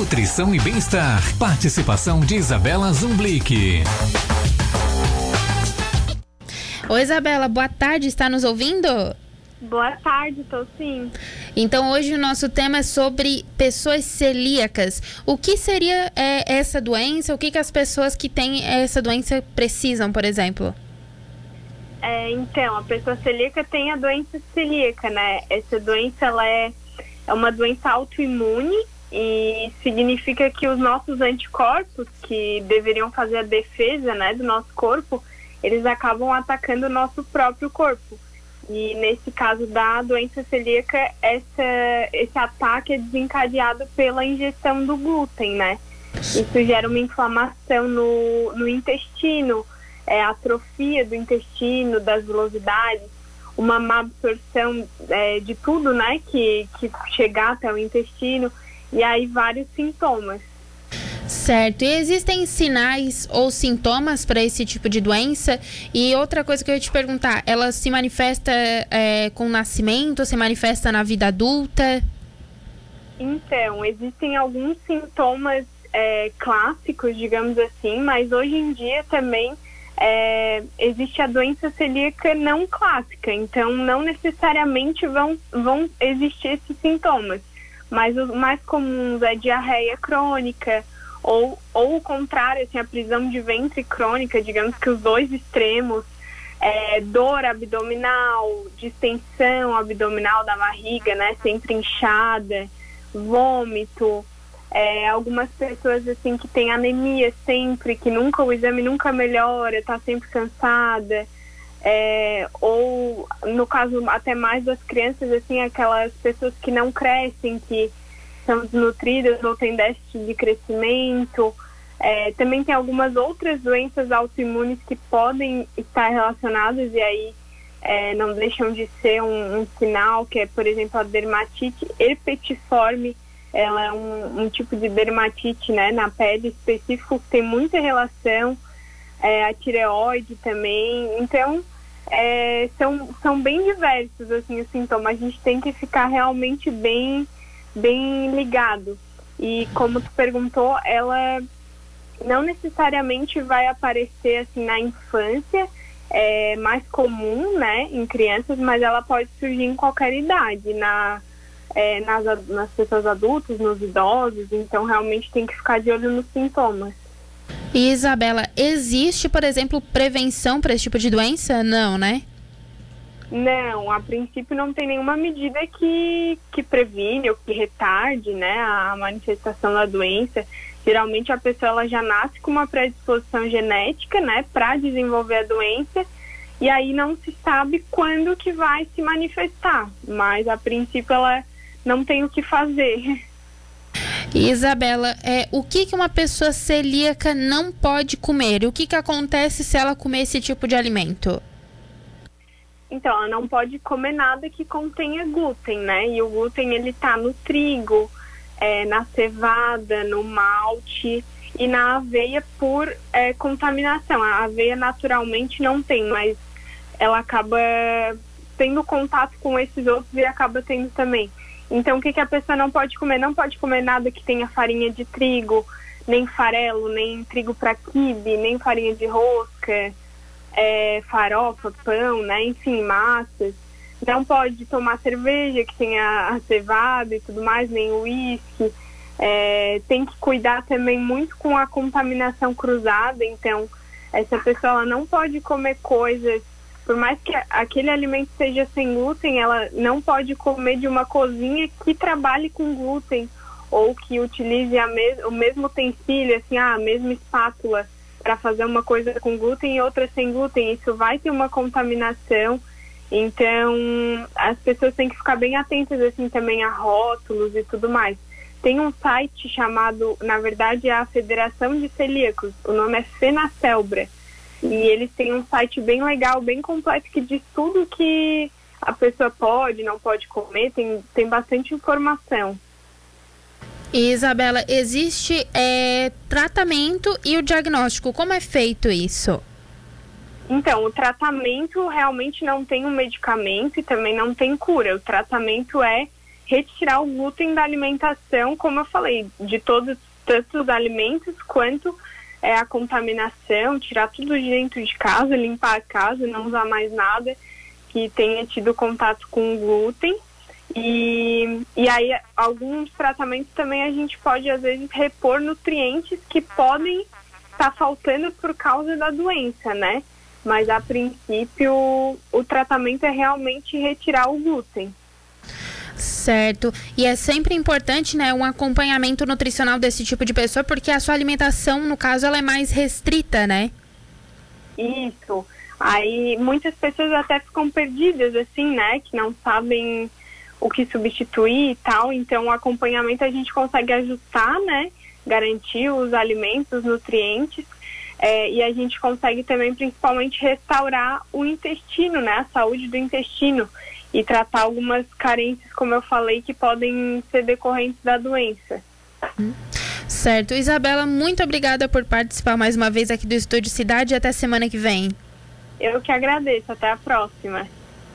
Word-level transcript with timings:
nutrição 0.00 0.54
e 0.54 0.58
bem-estar. 0.58 1.20
Participação 1.38 2.20
de 2.20 2.34
Isabela 2.34 2.90
Zumblick. 2.90 3.82
Oi, 6.88 7.02
Isabela, 7.02 7.46
boa 7.48 7.68
tarde, 7.68 8.06
está 8.06 8.26
nos 8.26 8.42
ouvindo? 8.42 8.88
Boa 9.60 9.94
tarde, 9.96 10.40
estou 10.40 10.66
sim. 10.78 11.12
Então, 11.54 11.90
hoje 11.90 12.14
o 12.14 12.18
nosso 12.18 12.48
tema 12.48 12.78
é 12.78 12.82
sobre 12.82 13.44
pessoas 13.58 14.06
celíacas. 14.06 15.22
O 15.26 15.36
que 15.36 15.58
seria 15.58 16.10
é, 16.16 16.50
essa 16.50 16.80
doença? 16.80 17.34
O 17.34 17.38
que, 17.38 17.50
que 17.50 17.58
as 17.58 17.70
pessoas 17.70 18.16
que 18.16 18.30
têm 18.30 18.64
essa 18.64 19.02
doença 19.02 19.44
precisam, 19.54 20.10
por 20.10 20.24
exemplo? 20.24 20.74
É, 22.00 22.30
então, 22.30 22.78
a 22.78 22.82
pessoa 22.84 23.18
celíaca 23.18 23.62
tem 23.62 23.92
a 23.92 23.96
doença 23.96 24.40
celíaca, 24.54 25.10
né? 25.10 25.42
Essa 25.50 25.78
doença 25.78 26.24
ela 26.24 26.46
é, 26.46 26.72
é 27.26 27.34
uma 27.34 27.52
doença 27.52 27.90
autoimune 27.90 28.82
e 29.12 29.72
significa 29.82 30.50
que 30.50 30.68
os 30.68 30.78
nossos 30.78 31.20
anticorpos, 31.20 32.06
que 32.22 32.62
deveriam 32.66 33.10
fazer 33.10 33.38
a 33.38 33.42
defesa 33.42 34.14
né, 34.14 34.34
do 34.34 34.44
nosso 34.44 34.68
corpo, 34.74 35.22
eles 35.62 35.84
acabam 35.84 36.30
atacando 36.30 36.86
o 36.86 36.90
nosso 36.90 37.24
próprio 37.24 37.68
corpo. 37.68 38.18
E 38.68 38.94
nesse 38.94 39.32
caso 39.32 39.66
da 39.66 40.00
doença 40.00 40.44
celíaca, 40.44 41.10
essa, 41.20 42.08
esse 42.12 42.38
ataque 42.38 42.92
é 42.92 42.98
desencadeado 42.98 43.84
pela 43.96 44.24
ingestão 44.24 44.86
do 44.86 44.96
glúten, 44.96 45.56
né? 45.56 45.78
Isso 46.14 46.64
gera 46.64 46.88
uma 46.88 46.98
inflamação 46.98 47.88
no, 47.88 48.52
no 48.52 48.68
intestino, 48.68 49.66
é, 50.06 50.22
atrofia 50.22 51.04
do 51.04 51.16
intestino, 51.16 51.98
das 51.98 52.24
velocidades, 52.24 53.08
uma 53.56 53.80
má 53.80 54.00
absorção 54.00 54.88
é, 55.08 55.40
de 55.40 55.56
tudo, 55.56 55.92
né? 55.92 56.20
Que, 56.30 56.68
que 56.78 56.90
chegar 57.16 57.52
até 57.52 57.72
o 57.72 57.78
intestino, 57.78 58.52
e 58.92 59.02
aí 59.02 59.26
vários 59.26 59.66
sintomas. 59.74 60.40
Certo. 61.26 61.82
E 61.82 61.94
existem 61.94 62.44
sinais 62.44 63.28
ou 63.30 63.52
sintomas 63.52 64.24
para 64.24 64.42
esse 64.42 64.66
tipo 64.66 64.88
de 64.88 65.00
doença? 65.00 65.60
E 65.94 66.14
outra 66.16 66.42
coisa 66.42 66.64
que 66.64 66.70
eu 66.70 66.74
ia 66.74 66.80
te 66.80 66.90
perguntar, 66.90 67.44
ela 67.46 67.70
se 67.70 67.88
manifesta 67.88 68.50
é, 68.90 69.30
com 69.30 69.46
o 69.46 69.48
nascimento, 69.48 70.24
se 70.26 70.36
manifesta 70.36 70.90
na 70.90 71.04
vida 71.04 71.28
adulta? 71.28 72.02
Então, 73.18 73.84
existem 73.84 74.36
alguns 74.36 74.76
sintomas 74.86 75.64
é, 75.92 76.32
clássicos, 76.36 77.16
digamos 77.16 77.56
assim, 77.58 78.00
mas 78.00 78.32
hoje 78.32 78.56
em 78.56 78.72
dia 78.72 79.04
também 79.04 79.54
é, 79.96 80.62
existe 80.78 81.20
a 81.20 81.26
doença 81.26 81.70
celíaca 81.70 82.34
não 82.34 82.66
clássica, 82.66 83.32
então 83.32 83.70
não 83.72 84.02
necessariamente 84.02 85.06
vão, 85.06 85.38
vão 85.52 85.88
existir 86.00 86.48
esses 86.48 86.76
sintomas, 86.80 87.42
mas 87.90 88.16
os 88.16 88.30
mais 88.30 88.60
comuns 88.62 89.20
é 89.22 89.34
diarreia 89.34 89.96
crônica, 89.96 90.84
ou, 91.22 91.58
ou 91.74 91.96
o 91.96 92.00
contrário, 92.00 92.62
assim, 92.62 92.78
a 92.78 92.84
prisão 92.84 93.28
de 93.28 93.40
ventre 93.40 93.84
crônica, 93.84 94.40
digamos 94.40 94.76
que 94.76 94.88
os 94.88 95.00
dois 95.00 95.30
extremos, 95.32 96.04
é, 96.60 97.00
dor 97.00 97.44
abdominal, 97.44 98.64
distensão 98.76 99.76
abdominal 99.76 100.44
da 100.44 100.56
barriga, 100.56 101.14
né, 101.14 101.34
sempre 101.42 101.74
inchada, 101.74 102.68
vômito, 103.12 104.24
é, 104.70 105.08
algumas 105.08 105.50
pessoas 105.50 106.06
assim 106.06 106.36
que 106.36 106.46
têm 106.46 106.70
anemia 106.70 107.32
sempre, 107.44 107.96
que 107.96 108.10
nunca 108.10 108.42
o 108.42 108.52
exame 108.52 108.82
nunca 108.82 109.12
melhora, 109.12 109.82
tá 109.82 109.98
sempre 109.98 110.28
cansada, 110.28 111.26
é, 111.82 112.48
ou 112.60 113.26
no 113.46 113.66
caso 113.66 114.08
até 114.08 114.34
mais 114.34 114.64
das 114.64 114.82
crianças 114.82 115.32
assim, 115.32 115.60
aquelas 115.60 116.12
pessoas 116.14 116.54
que 116.60 116.70
não 116.70 116.92
crescem, 116.92 117.58
que 117.58 117.90
são 118.44 118.60
desnutridas 118.60 119.42
ou 119.42 119.56
têm 119.56 119.76
déficit 119.76 120.26
de 120.26 120.34
crescimento. 120.34 121.54
É, 121.98 122.32
também 122.32 122.64
tem 122.64 122.74
algumas 122.74 123.14
outras 123.16 123.60
doenças 123.60 124.10
autoimunes 124.10 124.78
que 124.86 124.96
podem 124.96 125.68
estar 125.76 126.08
relacionadas 126.08 126.92
e 126.92 127.00
aí 127.00 127.34
é, 127.82 128.14
não 128.14 128.34
deixam 128.34 128.72
de 128.72 128.88
ser 129.00 129.22
um, 129.22 129.60
um, 129.60 129.66
sinal, 129.78 130.26
que 130.26 130.40
é, 130.40 130.46
por 130.46 130.66
exemplo, 130.66 131.00
a 131.00 131.02
dermatite 131.02 131.86
herpetiforme. 131.98 133.16
Ela 133.52 133.86
é 133.86 133.92
um, 133.92 134.42
um 134.42 134.48
tipo 134.48 134.76
de 134.76 134.88
dermatite 134.88 135.72
né, 135.72 135.90
na 135.90 136.08
pele 136.08 136.48
específico 136.48 137.18
que 137.18 137.28
tem 137.30 137.42
muita 137.42 137.80
relação, 137.80 138.56
é, 139.22 139.44
a 139.44 139.54
tireoide 139.54 140.36
também. 140.36 141.16
Então, 141.18 141.62
é, 142.10 142.68
são, 142.76 143.08
são 143.22 143.40
bem 143.40 143.62
diversos 143.64 144.30
assim, 144.30 144.60
os 144.60 144.70
sintomas. 144.70 145.14
A 145.14 145.18
gente 145.18 145.40
tem 145.40 145.60
que 145.60 145.72
ficar 145.72 146.06
realmente 146.06 146.70
bem 146.70 147.26
bem 147.74 148.34
ligado. 148.34 148.98
E 149.38 149.68
como 149.74 150.00
tu 150.00 150.10
perguntou, 150.16 150.76
ela 150.84 151.40
não 152.24 152.42
necessariamente 152.42 153.40
vai 153.40 153.66
aparecer 153.66 154.38
assim 154.38 154.64
na 154.64 154.78
infância, 154.78 155.68
é 156.10 156.56
mais 156.56 156.86
comum, 156.88 157.58
né, 157.58 157.88
em 157.92 158.06
crianças, 158.06 158.58
mas 158.58 158.82
ela 158.82 159.00
pode 159.00 159.30
surgir 159.38 159.62
em 159.62 159.76
qualquer 159.76 160.12
idade, 160.12 160.74
na 160.74 161.22
é, 161.74 162.00
nas, 162.00 162.48
nas 162.48 162.70
pessoas 162.70 163.06
adultas, 163.06 163.58
nos 163.58 163.80
idosos, 163.80 164.52
então 164.52 164.84
realmente 164.84 165.30
tem 165.30 165.46
que 165.46 165.54
ficar 165.54 165.80
de 165.80 165.90
olho 165.90 166.10
nos 166.10 166.26
sintomas. 166.32 166.92
E 167.72 167.92
Isabela, 167.92 168.48
existe, 168.56 169.28
por 169.28 169.44
exemplo, 169.44 169.80
prevenção 169.80 170.60
para 170.60 170.74
esse 170.74 170.84
tipo 170.84 170.98
de 170.98 171.08
doença? 171.08 171.62
Não, 171.62 171.96
né? 171.96 172.22
Não, 173.30 173.92
a 173.92 174.00
princípio 174.00 174.56
não 174.56 174.72
tem 174.72 174.88
nenhuma 174.88 175.16
medida 175.16 175.60
que, 175.66 176.36
que 176.50 176.64
previne 176.64 177.30
ou 177.30 177.36
que 177.36 177.52
retarde 177.52 178.32
né, 178.32 178.58
a 178.58 178.96
manifestação 178.98 179.72
da 179.72 179.86
doença. 179.86 180.44
Geralmente 180.84 181.30
a 181.30 181.38
pessoa 181.38 181.68
ela 181.70 181.86
já 181.86 182.02
nasce 182.02 182.40
com 182.40 182.50
uma 182.50 182.66
predisposição 182.66 183.48
genética 183.48 184.20
né, 184.20 184.44
para 184.52 184.76
desenvolver 184.76 185.36
a 185.36 185.44
doença 185.44 186.04
e 186.60 186.68
aí 186.68 186.92
não 186.92 187.16
se 187.16 187.34
sabe 187.42 187.84
quando 187.90 188.36
que 188.36 188.52
vai 188.52 188.86
se 188.94 189.00
manifestar, 189.00 189.88
mas 190.06 190.46
a 190.48 190.56
princípio 190.56 191.14
ela 191.14 191.44
não 191.84 192.04
tem 192.04 192.24
o 192.24 192.28
que 192.28 192.42
fazer. 192.42 193.24
Isabela, 194.38 195.16
é, 195.24 195.48
o 195.50 195.62
que, 195.62 195.86
que 195.86 195.94
uma 195.94 196.08
pessoa 196.08 196.52
celíaca 196.52 197.34
não 197.34 197.72
pode 197.72 198.16
comer? 198.16 198.64
O 198.64 198.72
que, 198.72 198.86
que 198.86 198.94
acontece 198.94 199.64
se 199.64 199.76
ela 199.76 199.96
comer 199.96 200.20
esse 200.20 200.40
tipo 200.40 200.68
de 200.68 200.76
alimento? 200.76 201.42
Então, 202.90 203.12
ela 203.12 203.28
não 203.28 203.46
pode 203.46 203.78
comer 203.80 204.12
nada 204.12 204.48
que 204.48 204.64
contenha 204.64 205.24
glúten, 205.24 205.78
né? 205.78 206.08
E 206.08 206.22
o 206.22 206.28
glúten 206.28 206.74
ele 206.74 206.92
tá 206.92 207.16
no 207.16 207.32
trigo, 207.32 208.10
é, 208.60 208.84
na 208.84 209.04
cevada, 209.04 210.04
no 210.04 210.22
malte 210.22 211.24
e 211.58 211.66
na 211.66 211.96
aveia 211.96 212.42
por 212.58 212.92
é, 213.12 213.32
contaminação. 213.34 214.22
A 214.22 214.44
aveia 214.44 214.76
naturalmente 214.76 215.62
não 215.62 215.82
tem, 215.82 216.08
mas 216.08 216.36
ela 216.98 217.18
acaba 217.18 217.58
tendo 218.56 218.84
contato 218.84 219.32
com 219.40 219.58
esses 219.58 219.86
outros 219.86 220.12
e 220.12 220.24
acaba 220.24 220.60
tendo 220.60 220.90
também. 220.90 221.30
Então, 221.70 221.98
o 221.98 222.00
que, 222.00 222.12
que 222.12 222.20
a 222.20 222.26
pessoa 222.26 222.56
não 222.56 222.70
pode 222.70 222.98
comer? 222.98 223.18
Não 223.18 223.32
pode 223.32 223.58
comer 223.58 223.82
nada 223.82 224.10
que 224.10 224.22
tenha 224.22 224.48
farinha 224.48 224.90
de 224.90 225.04
trigo, 225.04 225.64
nem 226.06 226.26
farelo, 226.26 226.88
nem 226.88 227.22
trigo 227.24 227.54
para 227.54 227.74
quibe, 227.74 228.36
nem 228.36 228.58
farinha 228.58 228.94
de 228.94 229.06
rosca 229.06 229.92
é, 230.52 231.02
farofa, 231.08 231.72
pão, 231.84 232.22
né? 232.22 232.44
Enfim, 232.44 232.82
massas. 232.82 233.54
Não 234.06 234.24
pode 234.24 234.64
tomar 234.66 234.98
cerveja 234.98 235.64
que 235.64 235.74
tenha 235.74 236.40
cevada 236.46 237.14
e 237.14 237.20
tudo 237.20 237.42
mais, 237.42 237.70
nem 237.70 237.92
uísque. 237.92 238.72
É, 239.18 239.80
tem 239.86 240.06
que 240.06 240.16
cuidar 240.18 240.64
também 240.64 240.98
muito 240.98 241.36
com 241.36 241.56
a 241.56 241.66
contaminação 241.66 242.54
cruzada, 242.54 243.22
então 243.22 243.68
essa 244.12 244.38
pessoa 244.38 244.86
não 244.86 245.06
pode 245.06 245.42
comer 245.42 245.76
coisas, 245.82 246.40
por 246.84 246.96
mais 246.96 247.18
que 247.22 247.32
aquele 247.48 247.90
alimento 247.90 248.30
seja 248.36 248.66
sem 248.74 248.94
glúten, 248.94 249.40
ela 249.40 249.68
não 249.72 250.00
pode 250.00 250.34
comer 250.34 250.76
de 250.76 250.88
uma 250.88 251.04
cozinha 251.04 251.68
que 251.84 251.94
trabalhe 251.94 252.50
com 252.50 252.74
glúten 252.74 253.28
ou 253.70 253.94
que 253.94 254.18
utilize 254.18 254.74
o 255.24 255.30
mesmo 255.30 255.66
utensílio, 255.66 256.36
assim, 256.36 256.58
ah, 256.58 256.74
a 256.74 256.78
mesma 256.78 257.12
espátula 257.12 257.86
para 258.22 258.36
fazer 258.36 258.64
uma 258.64 258.82
coisa 258.82 259.18
com 259.20 259.38
glúten 259.38 259.76
e 259.76 259.80
outra 259.80 260.08
sem 260.14 260.32
glúten. 260.32 260.72
Isso 260.72 260.94
vai 260.94 261.18
ter 261.18 261.30
uma 261.30 261.48
contaminação. 261.48 262.60
Então, 263.10 263.74
as 264.34 264.58
pessoas 264.58 264.94
têm 264.94 265.08
que 265.08 265.16
ficar 265.16 265.36
bem 265.36 265.56
atentas 265.56 266.00
assim 266.00 266.28
também 266.28 266.62
a 266.62 266.70
rótulos 266.70 267.54
e 267.54 267.64
tudo 267.64 267.88
mais. 267.88 268.16
Tem 268.62 268.78
um 268.78 268.92
site 268.92 269.48
chamado, 269.48 270.18
na 270.20 270.38
verdade, 270.38 270.88
é 270.88 270.92
a 270.92 271.06
Federação 271.06 271.78
de 271.80 271.88
Celíacos. 271.88 272.52
O 272.64 272.72
nome 272.72 272.98
é 272.98 273.02
Fenacelbra. 273.02 274.06
E 274.62 274.74
eles 274.74 275.10
têm 275.16 275.32
um 275.32 275.44
site 275.44 275.80
bem 275.80 276.02
legal, 276.02 276.40
bem 276.40 276.60
completo 276.60 277.10
que 277.10 277.20
diz 277.20 277.42
tudo 277.54 277.86
que 277.86 278.50
a 278.80 278.92
pessoa 278.92 279.30
pode, 279.30 279.82
não 279.82 279.98
pode 279.98 280.26
comer, 280.28 280.70
tem, 280.72 281.02
tem 281.14 281.28
bastante 281.28 281.74
informação. 281.74 282.58
Isabela, 283.92 284.64
existe 284.68 285.46
é, 285.52 286.12
tratamento 286.28 287.18
e 287.24 287.36
o 287.36 287.42
diagnóstico. 287.42 288.12
Como 288.12 288.32
é 288.32 288.40
feito 288.40 288.88
isso? 288.88 289.42
Então, 290.48 290.84
o 290.84 290.92
tratamento 290.92 291.88
realmente 291.88 292.44
não 292.44 292.64
tem 292.64 292.84
um 292.84 292.90
medicamento 292.90 293.80
e 293.80 293.82
também 293.82 294.14
não 294.14 294.34
tem 294.34 294.56
cura. 294.56 294.94
O 294.94 295.00
tratamento 295.00 295.82
é 295.82 296.08
retirar 296.46 297.00
o 297.00 297.06
glúten 297.06 297.54
da 297.54 297.62
alimentação, 297.62 298.56
como 298.56 298.80
eu 298.80 298.84
falei, 298.84 299.26
de 299.38 299.58
todos 299.60 299.96
tanto 300.26 300.62
os 300.62 300.68
alimentos 300.68 301.34
quanto 301.42 301.96
é, 302.42 302.56
a 302.56 302.64
contaminação, 302.64 303.78
tirar 303.78 304.08
tudo 304.08 304.38
de 304.38 304.48
dentro 304.48 304.84
de 304.84 304.96
casa, 304.96 305.36
limpar 305.36 305.76
a 305.76 305.80
casa, 305.80 306.26
não 306.26 306.46
usar 306.46 306.64
mais 306.64 306.92
nada 306.92 307.36
que 307.88 308.08
tenha 308.10 308.46
tido 308.46 308.74
contato 308.74 309.28
com 309.30 309.56
glúten. 309.58 310.16
E, 310.74 311.62
e 311.76 311.88
aí, 311.88 312.12
alguns 312.36 312.90
tratamentos 312.92 313.52
também 313.54 313.82
a 313.82 313.90
gente 313.90 314.16
pode, 314.18 314.48
às 314.48 314.62
vezes, 314.62 314.88
repor 314.90 315.40
nutrientes 315.40 316.18
que 316.28 316.40
podem 316.40 317.00
estar 317.00 317.70
tá 317.70 317.72
faltando 317.72 318.30
por 318.32 318.54
causa 318.54 318.96
da 318.96 319.10
doença, 319.10 319.74
né? 319.74 320.02
Mas, 320.44 320.68
a 320.68 320.80
princípio, 320.80 321.72
o 321.74 322.44
tratamento 322.46 323.04
é 323.04 323.10
realmente 323.10 323.76
retirar 323.76 324.30
o 324.30 324.38
glúten. 324.38 324.94
Certo. 326.20 326.72
E 326.98 327.06
é 327.06 327.16
sempre 327.16 327.54
importante, 327.54 328.14
né, 328.14 328.34
um 328.34 328.44
acompanhamento 328.44 329.24
nutricional 329.24 329.78
desse 329.78 330.04
tipo 330.04 330.22
de 330.22 330.34
pessoa, 330.34 330.62
porque 330.62 330.90
a 330.90 331.00
sua 331.00 331.14
alimentação, 331.14 331.80
no 331.80 331.96
caso, 331.96 332.26
ela 332.26 332.36
é 332.36 332.42
mais 332.42 332.70
restrita, 332.70 333.46
né? 333.46 333.70
Isso. 334.76 335.46
Aí 335.78 336.36
muitas 336.36 336.74
pessoas 336.74 337.10
até 337.12 337.40
ficam 337.40 337.70
perdidas, 337.70 338.36
assim, 338.36 338.76
né, 338.76 339.00
que 339.00 339.16
não 339.16 339.34
sabem 339.42 340.10
o 340.60 340.68
que 340.68 340.84
substituir 340.84 341.70
e 341.70 341.76
tal. 341.76 342.12
Então, 342.12 342.44
o 342.44 342.50
acompanhamento 342.50 343.24
a 343.24 343.30
gente 343.30 343.50
consegue 343.54 343.90
ajustar, 343.94 344.60
né, 344.60 344.92
garantir 345.26 345.88
os 345.88 346.12
alimentos, 346.12 346.80
os 346.80 346.84
nutrientes. 346.84 347.64
É, 348.18 348.50
e 348.50 348.62
a 348.62 348.70
gente 348.70 349.00
consegue 349.00 349.42
também, 349.42 349.74
principalmente, 349.74 350.38
restaurar 350.42 351.22
o 351.32 351.46
intestino, 351.46 352.20
né, 352.20 352.32
a 352.32 352.46
saúde 352.52 352.88
do 352.88 352.96
intestino 352.98 353.66
e 354.12 354.24
tratar 354.24 354.62
algumas 354.62 355.06
carências, 355.18 355.72
como 355.72 355.94
eu 355.94 356.02
falei, 356.02 356.42
que 356.42 356.52
podem 356.52 357.22
ser 357.30 357.44
decorrentes 357.44 357.98
da 358.02 358.18
doença. 358.18 358.82
Certo. 360.08 360.54
Isabela, 360.54 361.06
muito 361.06 361.42
obrigada 361.42 361.88
por 361.88 362.04
participar 362.04 362.56
mais 362.56 362.76
uma 362.76 362.90
vez 362.90 363.10
aqui 363.10 363.26
do 363.26 363.34
Estúdio 363.34 363.70
Cidade 363.70 364.12
e 364.12 364.16
até 364.16 364.32
semana 364.32 364.68
que 364.68 364.76
vem. 364.76 365.10
Eu 365.78 366.00
que 366.00 366.10
agradeço. 366.10 366.70
Até 366.72 366.90
a 366.90 366.96
próxima. 366.96 367.66